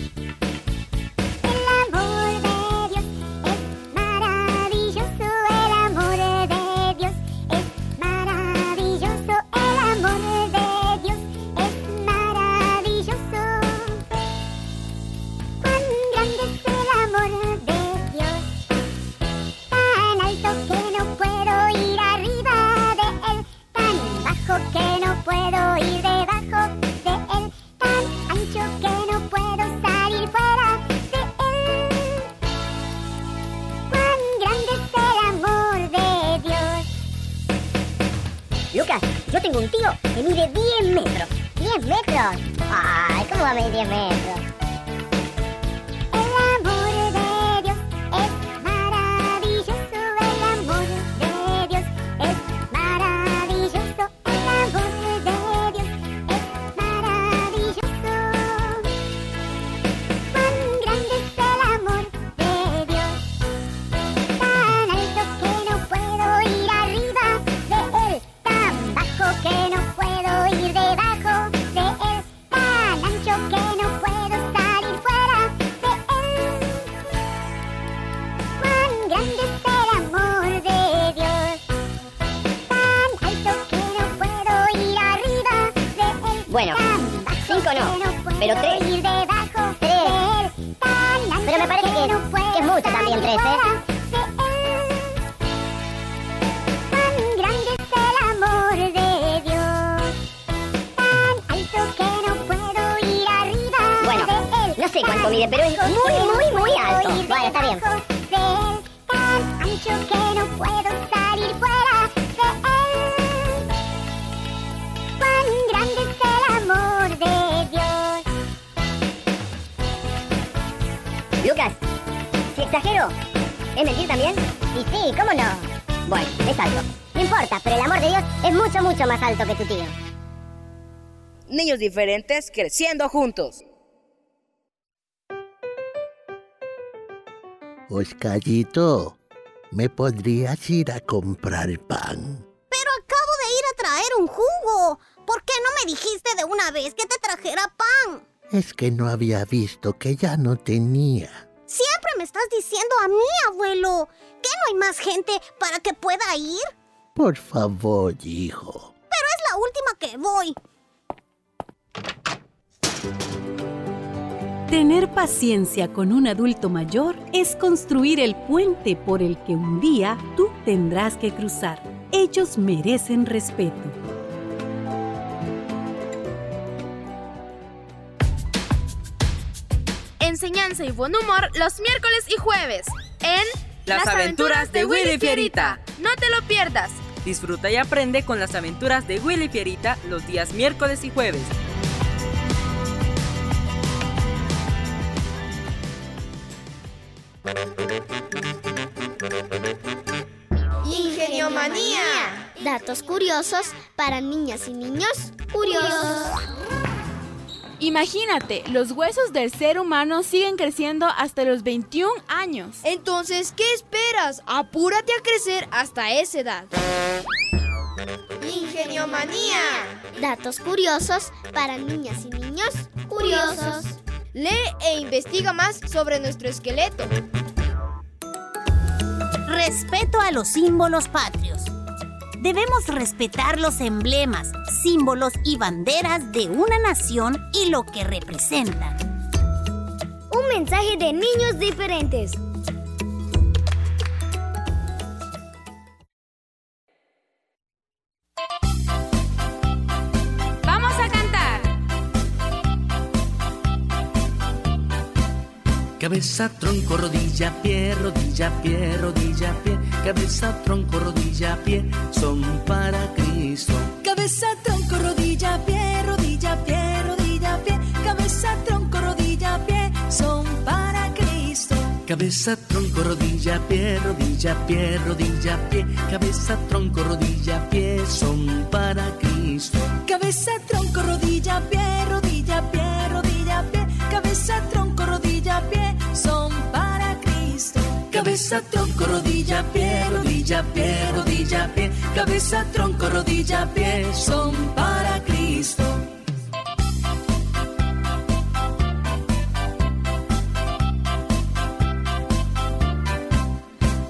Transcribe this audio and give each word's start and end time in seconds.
Diferentes 131.80 132.52
creciendo 132.52 133.08
juntos. 133.08 133.64
Oscarito, 137.88 139.18
¿me 139.72 139.90
podrías 139.90 140.70
ir 140.70 140.92
a 140.92 141.00
comprar 141.00 141.76
pan? 141.80 142.46
Pero 142.70 142.90
acabo 143.02 143.32
de 143.42 143.58
ir 143.58 143.64
a 143.72 143.76
traer 143.76 144.12
un 144.20 144.26
jugo. 144.28 145.00
¿Por 145.26 145.44
qué 145.44 145.54
no 145.64 145.70
me 145.80 145.90
dijiste 145.90 146.36
de 146.36 146.44
una 146.44 146.70
vez 146.70 146.94
que 146.94 147.06
te 147.06 147.18
trajera 147.18 147.74
pan? 147.76 148.28
Es 148.52 148.74
que 148.74 148.92
no 148.92 149.08
había 149.08 149.44
visto 149.44 149.98
que 149.98 150.14
ya 150.14 150.36
no 150.36 150.56
tenía. 150.56 151.50
Siempre 151.66 152.12
me 152.16 152.24
estás 152.24 152.44
diciendo 152.56 152.94
a 153.02 153.08
mí, 153.08 153.14
abuelo. 153.48 154.08
¿Que 154.42 154.48
no 154.48 154.68
hay 154.68 154.74
más 154.74 154.98
gente 154.98 155.32
para 155.58 155.80
que 155.80 155.92
pueda 155.92 156.36
ir? 156.36 156.60
Por 157.14 157.36
favor, 157.36 158.14
hijo. 158.22 158.94
Pero 158.94 159.26
es 159.36 159.50
la 159.50 159.56
última 159.58 159.98
que 159.98 160.16
voy. 160.16 160.54
Tener 164.70 165.08
paciencia 165.08 165.88
con 165.88 166.12
un 166.12 166.28
adulto 166.28 166.70
mayor 166.70 167.16
es 167.32 167.56
construir 167.56 168.20
el 168.20 168.36
puente 168.36 168.94
por 168.94 169.20
el 169.20 169.36
que 169.42 169.56
un 169.56 169.80
día 169.80 170.16
tú 170.36 170.48
tendrás 170.64 171.16
que 171.16 171.32
cruzar. 171.32 171.82
Ellos 172.12 172.56
merecen 172.56 173.26
respeto. 173.26 173.74
Enseñanza 180.20 180.84
y 180.84 180.92
buen 180.92 181.16
humor 181.16 181.50
los 181.58 181.80
miércoles 181.80 182.26
y 182.28 182.36
jueves 182.38 182.86
en 183.24 183.42
Las 183.86 184.06
aventuras 184.06 184.70
de 184.70 184.84
Willy 184.84 185.18
Fierita. 185.18 185.80
No 185.98 186.10
te 186.14 186.30
lo 186.30 186.46
pierdas. 186.46 186.92
Disfruta 187.24 187.72
y 187.72 187.76
aprende 187.76 188.22
con 188.24 188.38
las 188.38 188.54
aventuras 188.54 189.08
de 189.08 189.18
Willy 189.18 189.48
Fierita 189.48 189.98
los 190.08 190.24
días 190.28 190.52
miércoles 190.52 191.02
y 191.02 191.10
jueves. 191.10 191.42
Ingenio 200.86 201.50
Manía. 201.50 202.52
Datos 202.62 203.02
curiosos 203.02 203.72
para 203.96 204.20
niñas 204.20 204.68
y 204.68 204.72
niños 204.72 205.32
curiosos. 205.52 206.26
Imagínate, 207.80 208.62
los 208.68 208.92
huesos 208.92 209.32
del 209.32 209.50
ser 209.50 209.78
humano 209.80 210.22
siguen 210.22 210.56
creciendo 210.56 211.06
hasta 211.06 211.44
los 211.44 211.62
21 211.62 212.12
años. 212.28 212.76
Entonces, 212.84 213.54
¿qué 213.56 213.64
esperas? 213.72 214.42
Apúrate 214.46 215.12
a 215.12 215.22
crecer 215.22 215.66
hasta 215.70 216.12
esa 216.12 216.40
edad. 216.40 216.64
Ingenio 218.42 219.06
Manía. 219.06 219.62
Datos 220.20 220.60
curiosos 220.60 221.32
para 221.54 221.78
niñas 221.78 222.26
y 222.26 222.28
niños 222.28 222.74
curiosos. 223.08 223.84
Lee 224.32 224.48
e 224.86 225.00
investiga 225.00 225.52
más 225.52 225.80
sobre 225.90 226.20
nuestro 226.20 226.48
esqueleto. 226.48 227.04
Respeto 229.48 230.20
a 230.20 230.30
los 230.30 230.46
símbolos 230.46 231.08
patrios. 231.08 231.64
Debemos 232.38 232.86
respetar 232.86 233.58
los 233.58 233.80
emblemas, 233.80 234.52
símbolos 234.82 235.32
y 235.44 235.56
banderas 235.56 236.30
de 236.30 236.48
una 236.48 236.78
nación 236.78 237.36
y 237.52 237.70
lo 237.70 237.84
que 237.84 238.04
representan. 238.04 238.96
Un 240.32 240.48
mensaje 240.48 240.96
de 240.96 241.12
niños 241.12 241.58
diferentes. 241.58 242.32
Cabeza, 256.10 256.48
tronco, 256.48 256.96
rodilla, 256.96 257.52
pie, 257.62 257.94
rodilla, 257.94 258.50
pie, 258.62 258.96
rodilla, 258.96 259.54
pie. 259.62 259.78
Cabeza, 260.02 260.52
tronco, 260.64 260.98
rodilla, 260.98 261.56
pie, 261.64 261.88
son 262.10 262.42
para 262.66 262.98
Cristo. 263.14 263.72
Cabeza, 264.02 264.48
tronco, 264.64 264.96
rodilla, 264.98 265.56
pie, 265.64 266.02
rodilla, 266.02 266.56
pie, 266.64 267.02
rodilla, 267.04 267.58
pie. 267.58 267.78
Cabeza, 268.02 268.56
tronco, 268.66 268.98
rodilla, 268.98 269.56
pie, 269.64 269.92
son 270.08 270.44
para 270.64 271.14
Cristo. 271.14 271.76
Cabeza, 272.08 272.56
tronco, 272.56 273.04
rodilla, 273.04 273.60
pie, 273.68 274.00
rodilla, 274.00 274.66
pie, 274.66 274.98
rodilla, 275.06 275.56
pie. 275.70 275.86
Cabeza, 276.10 276.58
tronco, 276.68 277.04
rodilla, 277.04 277.70
pie, 277.70 278.04
son 278.08 278.66
para 278.68 279.16
Cristo. 279.20 279.78
Cabeza, 280.08 280.50
tronco, 280.66 281.02
rodilla, 281.02 281.60
pie, 281.70 282.04
rodilla, 282.10 282.68
pie, 282.72 283.08
rodilla, 283.10 283.62
pie. 283.70 283.86
Cabeza, 284.10 284.60
tronco, 284.72 284.79
Cabeza, 288.30 288.62
tronco, 288.70 289.06
rodilla, 289.06 289.64
pie, 289.72 290.08
rodilla, 290.08 290.62
pie, 290.72 291.10
rodilla, 291.12 291.68
pie. 291.74 291.90
Cabeza, 292.14 292.64
tronco, 292.72 293.08
rodilla, 293.08 293.66
pie, 293.74 294.06
son 294.14 294.54
para 294.76 295.20
Cristo. 295.24 295.82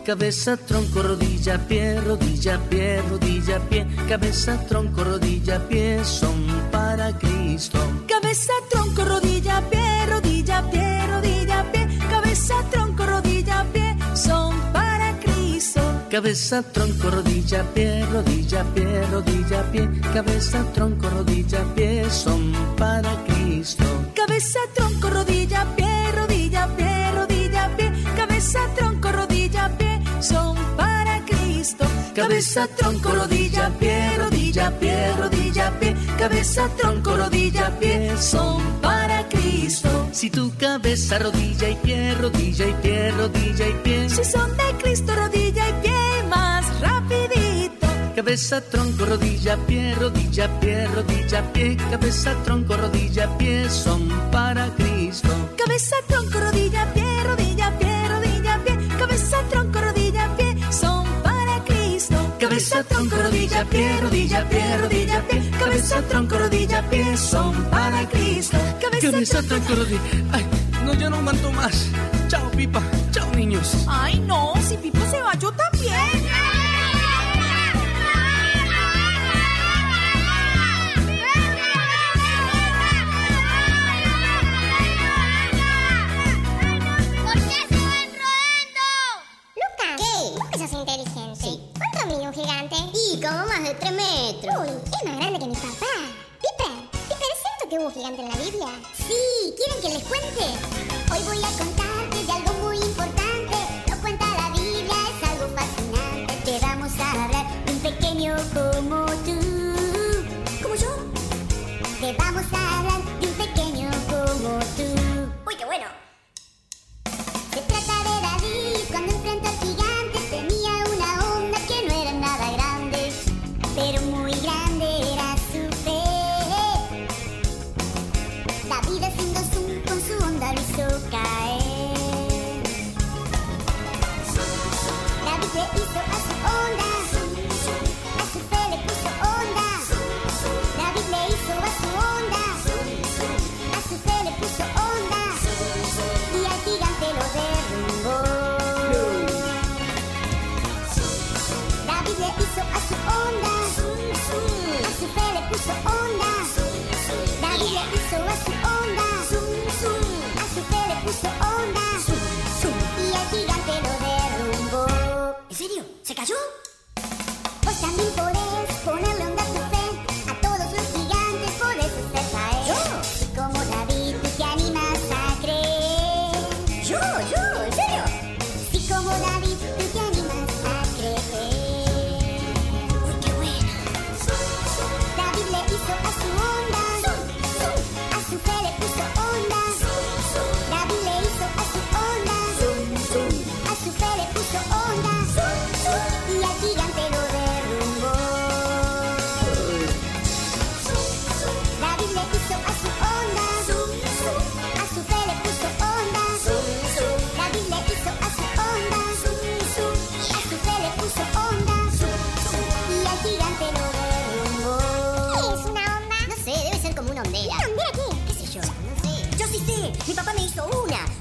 Cabeza, 0.04 0.59
tronco, 0.59 1.00
rodilla, 1.00 1.56
pie, 1.66 1.98
rodilla, 2.02 2.59
pie, 2.68 3.00
rodilla, 3.09 3.59
pie. 3.70 3.87
Cabeza, 4.06 4.59
tronco, 4.68 5.02
rodilla, 5.02 5.59
pie, 5.66 6.04
son 6.04 6.44
para 6.70 7.16
Cristo. 7.16 7.78
Cabeza, 8.06 8.52
tronco, 8.68 9.02
rodilla, 9.02 9.19
Cabeza, 16.10 16.60
tronco, 16.64 17.08
rodilla, 17.08 17.62
pie, 17.72 18.04
rodilla, 18.06 18.64
pie, 18.74 19.06
rodilla, 19.12 19.62
pie. 19.70 19.88
Cabeza, 20.12 20.64
tronco, 20.74 21.08
rodilla, 21.08 21.62
pie, 21.76 22.10
son 22.10 22.52
para 22.76 23.14
Cristo. 23.26 23.84
Cabeza, 24.16 24.58
tronco, 24.74 25.08
rodilla, 25.08 25.64
pie, 25.76 26.10
rodilla, 26.12 26.66
pie, 26.76 27.12
rodilla, 27.12 27.70
pie. 27.76 27.92
Cabeza, 28.16 28.58
tronco, 28.74 29.12
rodilla, 29.12 29.70
pie, 29.78 30.00
son 30.20 30.56
para 30.76 31.24
Cristo. 31.26 31.86
Cabeza, 32.12 32.66
tronco, 32.76 33.10
rodilla, 33.10 33.70
pie, 33.78 34.10
rodilla, 34.18 34.70
pie, 34.80 35.12
rodilla, 35.16 35.70
pie. 35.78 35.94
Cabeza, 36.18 36.68
tronco, 36.76 37.16
rodilla, 37.16 37.70
pie, 37.78 38.16
son 38.18 38.60
para 38.82 39.28
Cristo. 39.28 40.08
Si 40.10 40.28
tu 40.28 40.52
cabeza, 40.56 41.20
rodilla 41.20 41.68
y 41.68 41.76
pie, 41.76 42.14
rodilla 42.14 42.66
y 42.66 42.74
pie, 42.82 43.12
rodilla 43.12 43.68
y 43.68 43.74
pie. 43.84 44.10
Si 44.10 44.24
son 44.24 44.50
de 44.56 44.76
Cristo, 44.82 45.14
rodilla 45.14 45.59
rapidito. 46.80 47.86
Cabeza, 48.14 48.60
tronco, 48.60 49.06
rodilla, 49.06 49.56
pie, 49.66 49.94
rodilla, 49.94 50.48
pie, 50.60 50.86
rodilla, 50.88 51.42
pie. 51.52 51.76
Cabeza, 51.90 52.34
tronco, 52.44 52.76
rodilla, 52.76 53.26
pie, 53.38 53.68
son 53.70 54.08
para 54.30 54.68
Cristo. 54.74 55.28
Cabeza, 55.56 55.96
tronco, 56.06 56.38
rodilla, 56.38 56.84
pie, 56.92 57.22
rodilla, 57.24 57.78
pie, 57.78 58.08
rodilla, 58.08 58.58
pie. 58.64 58.88
Cabeza, 58.98 59.36
tronco, 59.50 59.80
rodilla, 59.80 60.36
pie, 60.36 60.56
son 60.70 61.06
para 61.22 61.64
Cristo. 61.64 62.16
Cabeza, 62.38 62.84
tronco, 62.84 63.16
rodilla, 63.16 63.64
pie, 63.64 64.00
rodilla, 64.00 64.48
pie, 64.48 64.76
rodilla, 64.78 65.22
pie. 65.28 65.50
Cabeza, 65.58 66.02
tronco, 66.02 66.38
rodilla, 66.38 66.82
pie, 66.90 67.16
son 67.16 67.54
para 67.70 68.06
Cristo. 68.08 68.58
Cabeza, 68.80 69.42
tronco, 69.42 69.74
rodilla. 69.74 70.00
Ay, 70.32 70.44
no, 70.84 70.94
yo 70.94 71.08
no 71.08 71.16
aguanto 71.16 71.50
más. 71.52 71.88
Chao, 72.28 72.50
Pipa. 72.50 72.82
Chao, 73.12 73.30
niños. 73.34 73.74
Ay, 73.88 74.20
no, 74.20 74.52
si 74.68 74.76
Pipo 74.76 75.00
se 75.10 75.20
va, 75.22 75.34
yo 75.34 75.50
también. 75.52 76.29
De 93.70 93.76
3 93.76 93.92
metros. 93.92 94.56
Uy, 94.59 94.68
es 94.68 95.04
más 95.09 95.16
grande 95.18 95.38
que 95.38 95.46
mi 95.46 95.54
papá. 95.54 95.94
Piper, 96.42 96.90
Piper, 96.90 97.28
¿es 97.35 97.40
cierto 97.40 97.68
que 97.68 97.78
hubo 97.78 97.90
gigante 97.92 98.22
en 98.22 98.28
la 98.28 98.37
Biblia? 98.37 98.68
Sí, 98.96 99.54
¿quieren 99.56 99.80
que 99.80 99.88
les 99.90 100.02
cuente? 100.09 100.44
Hoy 101.12 101.22
voy 101.24 101.38
a 101.38 101.59
contarte 101.59 102.24
de 102.24 102.33
algo 102.33 102.52
muy 102.64 102.76
importante. 102.78 103.56
Lo 103.88 103.96
cuenta 104.00 104.26
la 104.26 104.50
Biblia, 104.50 104.96
es 105.14 105.28
algo 105.30 105.54
fascinante. 105.54 106.35
Te 106.44 106.59
vamos 106.59 106.90
a 106.98 107.24
hablar 107.24 107.64
de 107.64 107.72
un 107.72 107.78
pequeño 107.78 108.37
como 108.54 109.06
tú. 109.24 109.49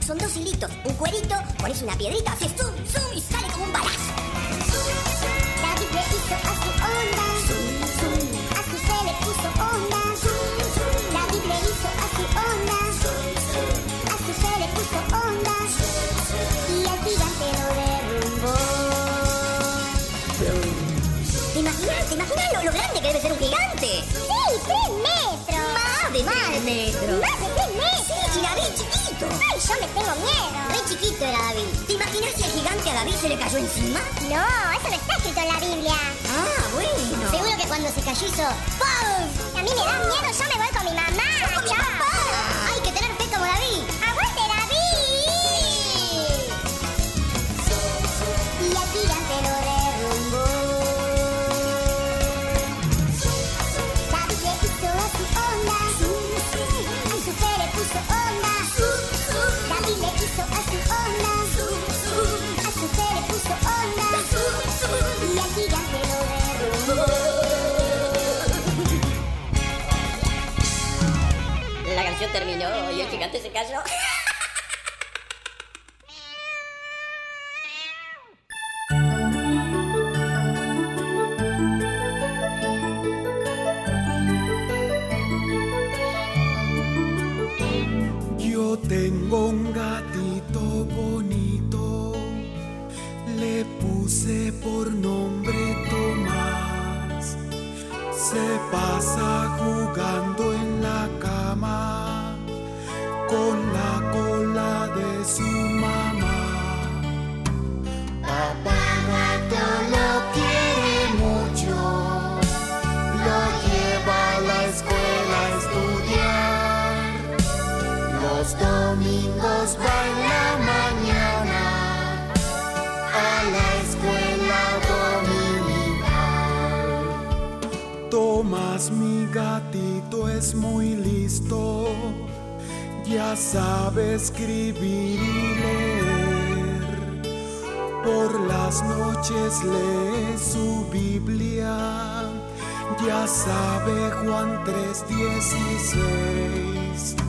son 0.09 0.17
dos 0.17 0.35
hilitos, 0.37 0.71
un 0.85 0.93
cuerito, 0.95 1.35
pones 1.59 1.83
una 1.83 1.95
piedrita, 1.95 2.31
haces 2.31 2.51
zoom, 2.57 2.73
zoom 2.87 3.15
y 3.15 3.21
sale 3.21 3.47
como 3.53 3.65
un 3.65 3.73
balazo. 3.73 4.18
Yo 29.69 29.75
me 29.75 29.87
tengo 29.93 30.15
miedo. 30.15 30.49
Re 30.69 30.89
chiquito 30.89 31.25
era 31.25 31.37
David. 31.37 31.67
¿Te 31.85 31.93
imaginas 31.93 32.31
si 32.35 32.43
el 32.43 32.51
gigante 32.53 32.89
a 32.89 32.93
David 32.95 33.13
se 33.21 33.29
le 33.29 33.37
cayó 33.37 33.57
encima? 33.59 33.99
No, 34.21 34.71
eso 34.73 34.89
no 34.89 34.95
está 34.95 35.13
escrito 35.15 35.39
en 35.41 35.47
la 35.47 35.59
Biblia. 35.59 35.93
Ah, 36.25 36.63
bueno. 36.73 37.29
Seguro 37.29 37.55
que 37.55 37.67
cuando 37.67 37.89
se 37.89 38.01
cayó 38.01 38.25
hizo 38.25 38.43
¡Pum! 38.79 39.59
A 39.59 39.61
mí 39.61 39.69
me 39.69 39.85
da 39.85 39.99
miedo, 39.99 40.39
yo 40.39 40.45
me 40.49 40.65
voy 40.65 40.73
con 40.73 40.85
mi 40.85 40.93
mamá. 40.99 41.28
terminó 72.31 72.91
y 72.91 73.01
el 73.01 73.07
gigante 73.09 73.39
se 73.39 73.49
cayó. 73.49 73.79
escribir 134.39 135.19
y 135.19 135.55
leer. 135.61 137.21
Por 138.03 138.39
las 138.47 138.83
noches 138.83 139.63
lee 139.63 140.37
su 140.37 140.85
Biblia, 140.91 142.29
ya 143.05 143.27
sabe 143.27 144.11
Juan 144.23 144.63
3:16 144.63 147.28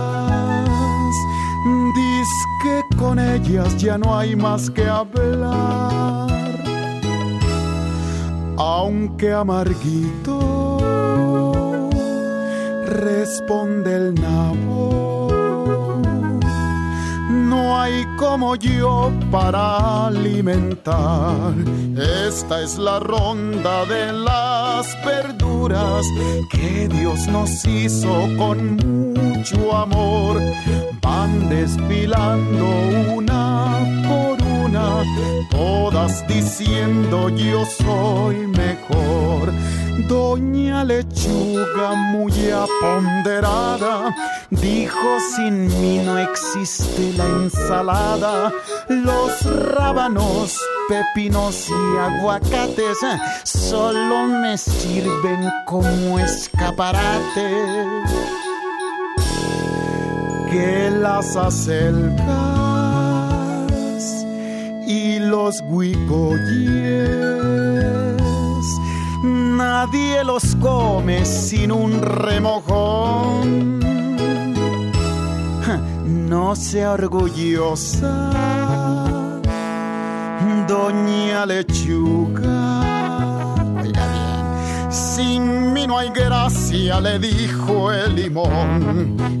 con 2.97 3.19
ellas 3.19 3.77
ya 3.77 3.97
no 3.97 4.17
hay 4.17 4.35
más 4.35 4.69
que 4.69 4.85
hablar. 4.87 6.29
Aunque 8.57 9.33
amarguito 9.33 10.77
responde 12.85 13.95
el 13.95 14.13
nabo, 14.15 15.27
no 17.29 17.79
hay 17.79 18.05
como 18.17 18.55
yo 18.55 19.11
para 19.31 20.07
alimentar. 20.07 21.53
Esta 22.27 22.61
es 22.61 22.77
la 22.77 22.99
ronda 22.99 23.85
de 23.85 24.13
las 24.13 24.85
verduras 25.05 26.05
que 26.51 26.87
Dios 26.87 27.27
nos 27.27 27.65
hizo 27.65 28.27
con 28.37 28.75
mucho 28.75 29.75
amor. 29.75 30.39
Van 31.21 31.49
desfilando 31.49 32.65
una 33.15 33.77
por 34.09 34.41
una, 34.41 35.03
todas 35.51 36.27
diciendo 36.27 37.29
yo 37.29 37.63
soy 37.63 38.47
mejor. 38.47 39.53
Doña 40.07 40.83
Lechuga 40.83 41.93
muy 41.93 42.33
aponderada 42.49 44.15
dijo 44.49 45.19
sin 45.35 45.67
mí 45.79 46.01
no 46.03 46.17
existe 46.17 47.13
la 47.15 47.25
ensalada. 47.25 48.51
Los 48.89 49.43
rábanos, 49.75 50.59
pepinos 50.89 51.69
y 51.69 51.97
aguacates 51.97 52.97
solo 53.43 54.27
me 54.27 54.57
sirven 54.57 55.51
como 55.67 56.17
escaparate. 56.17 58.20
Que 60.51 60.91
las 60.91 61.35
acelgas 61.35 62.19
y 64.85 65.19
los 65.19 65.61
huicoyes 65.69 67.11
nadie 69.81 70.23
los 70.23 70.55
come 70.55 71.25
sin 71.25 71.71
un 71.71 72.01
remojón. 72.01 73.79
No 76.29 76.55
sea 76.55 76.91
orgullosa, 76.91 78.29
doña 80.67 81.45
lechuga. 81.45 82.81
Sin 84.89 85.73
mí 85.73 85.87
no 85.87 85.97
hay 85.97 86.09
gracia, 86.09 86.99
le 86.99 87.19
dijo 87.19 87.91
el 87.91 88.15
limón. 88.15 89.40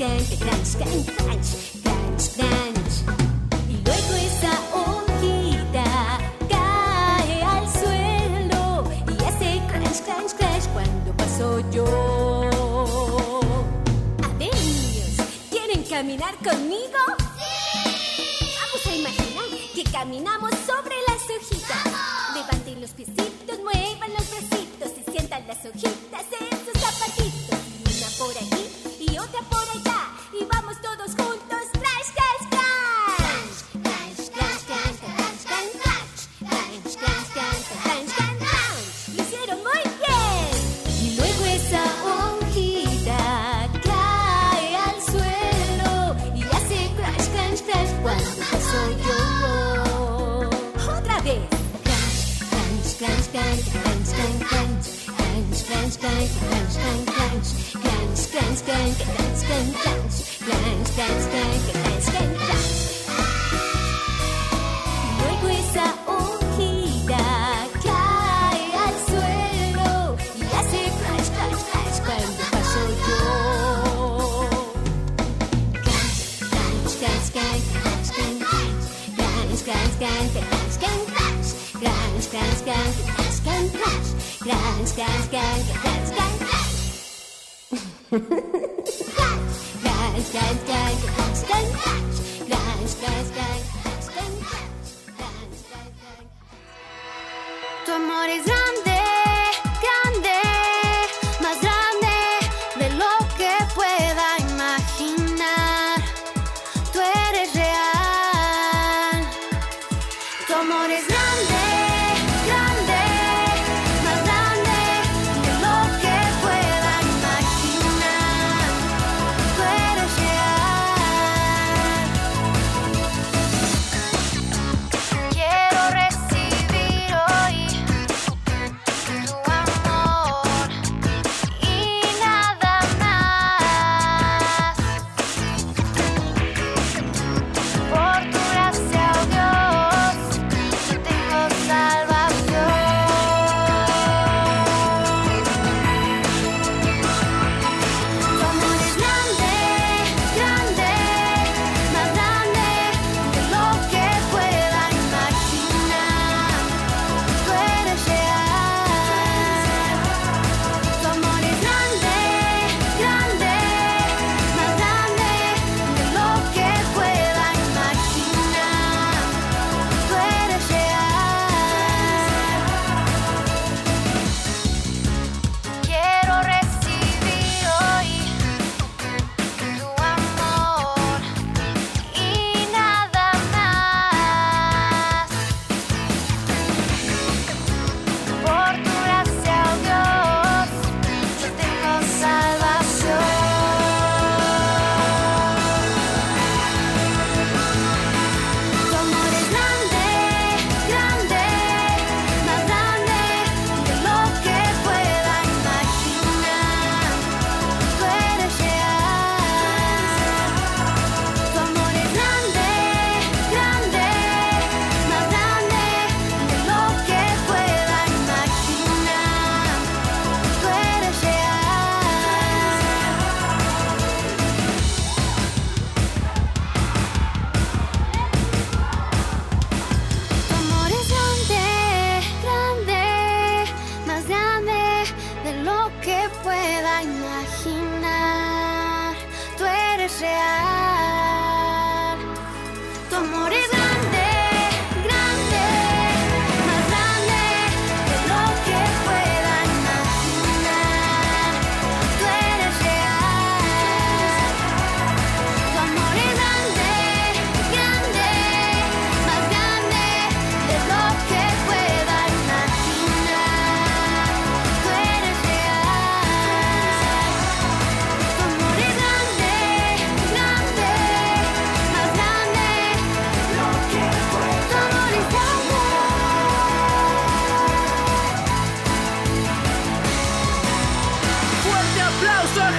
crunch, 0.00 0.38
crunch, 0.40 0.76
crunch, 0.78 1.06
crunch, 1.18 1.50
crunch, 1.82 2.24
crunch. 2.34 2.94
Y 3.68 3.76
luego 3.84 4.12
esa 4.16 4.52
hojita 4.72 5.84
cae 6.48 7.42
al 7.42 7.68
suelo 7.68 8.84
y 9.06 9.24
hace 9.24 9.60
crunch, 9.68 10.00
crunch, 10.06 10.32
crunch 10.38 10.66
cuando 10.72 11.12
paso 11.18 11.60
yo. 11.70 11.84
Adiós, 14.24 15.16
¿quieren 15.50 15.82
caminar 15.84 16.34
conmigo? 16.36 16.89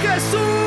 Jesús. 0.02 0.61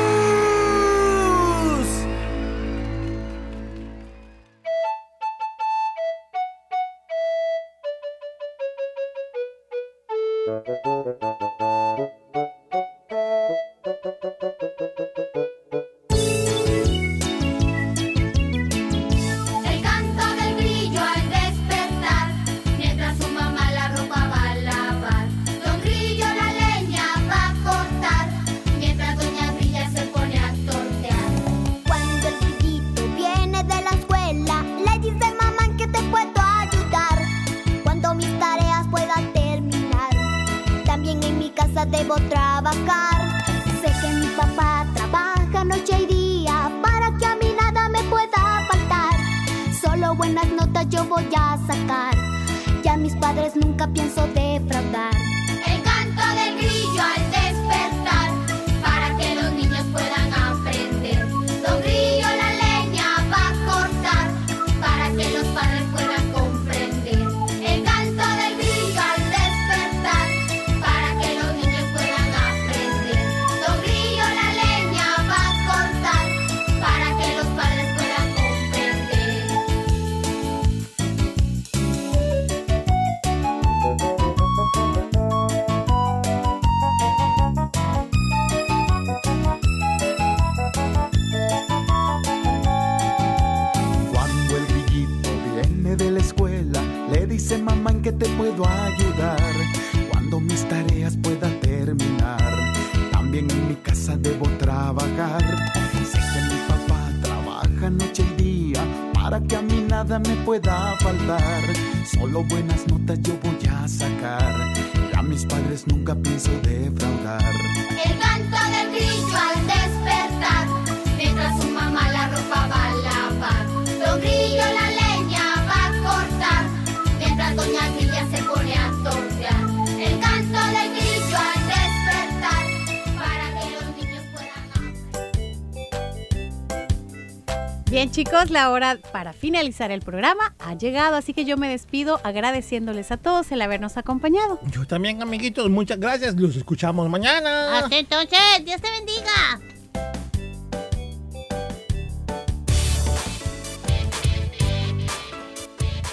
Que 98.06 98.12
te 98.12 98.28
puedo 98.36 98.64
ayudar. 98.64 99.52
Cuando 100.12 100.38
mis 100.38 100.64
tareas 100.68 101.16
pueda 101.16 101.48
terminar, 101.58 102.54
también 103.10 103.50
en 103.50 103.68
mi 103.68 103.74
casa 103.74 104.16
debo 104.16 104.46
trabajar. 104.58 105.42
Sé 106.12 106.20
que 106.32 106.40
mi 106.50 106.58
papá 106.68 107.00
trabaja 107.20 107.90
noche 107.90 108.24
y 108.38 108.42
día 108.42 108.84
para 109.12 109.40
que 109.40 109.56
a 109.56 109.62
mí 109.62 109.84
nada 109.88 110.20
me 110.20 110.36
pueda 110.44 110.94
faltar. 111.00 111.62
Solo 112.04 112.44
buenas 112.44 112.86
notas 112.86 113.18
yo 113.22 113.36
voy 113.42 113.58
a 113.68 113.88
sacar. 113.88 114.54
Y 115.12 115.16
a 115.16 115.22
mis 115.22 115.44
padres 115.44 115.84
nunca 115.88 116.14
pienso 116.14 116.52
defraudar. 116.62 117.54
El 118.04 118.18
canto 118.20 118.58
del 118.72 118.88
grillo 118.94 119.36
al 119.48 119.66
despertar, 119.66 120.66
mientras 121.16 121.60
su 121.60 121.68
mamá 121.70 122.08
la 122.12 122.28
ropa 122.28 122.68
va 122.68 122.84
a 122.84 122.94
lavar. 122.94 123.75
Bien 137.96 138.10
chicos, 138.10 138.50
la 138.50 138.72
hora 138.72 138.98
para 139.10 139.32
finalizar 139.32 139.90
el 139.90 140.02
programa 140.02 140.54
ha 140.58 140.74
llegado, 140.74 141.16
así 141.16 141.32
que 141.32 141.46
yo 141.46 141.56
me 141.56 141.66
despido 141.66 142.20
agradeciéndoles 142.24 143.10
a 143.10 143.16
todos 143.16 143.50
el 143.52 143.62
habernos 143.62 143.96
acompañado. 143.96 144.60
Yo 144.70 144.86
también, 144.86 145.22
amiguitos, 145.22 145.70
muchas 145.70 145.98
gracias. 145.98 146.34
Los 146.34 146.56
escuchamos 146.56 147.08
mañana. 147.08 147.78
Hasta 147.78 147.96
entonces, 147.96 148.38
Dios 148.66 148.82
te 148.82 148.90
bendiga. 148.90 149.75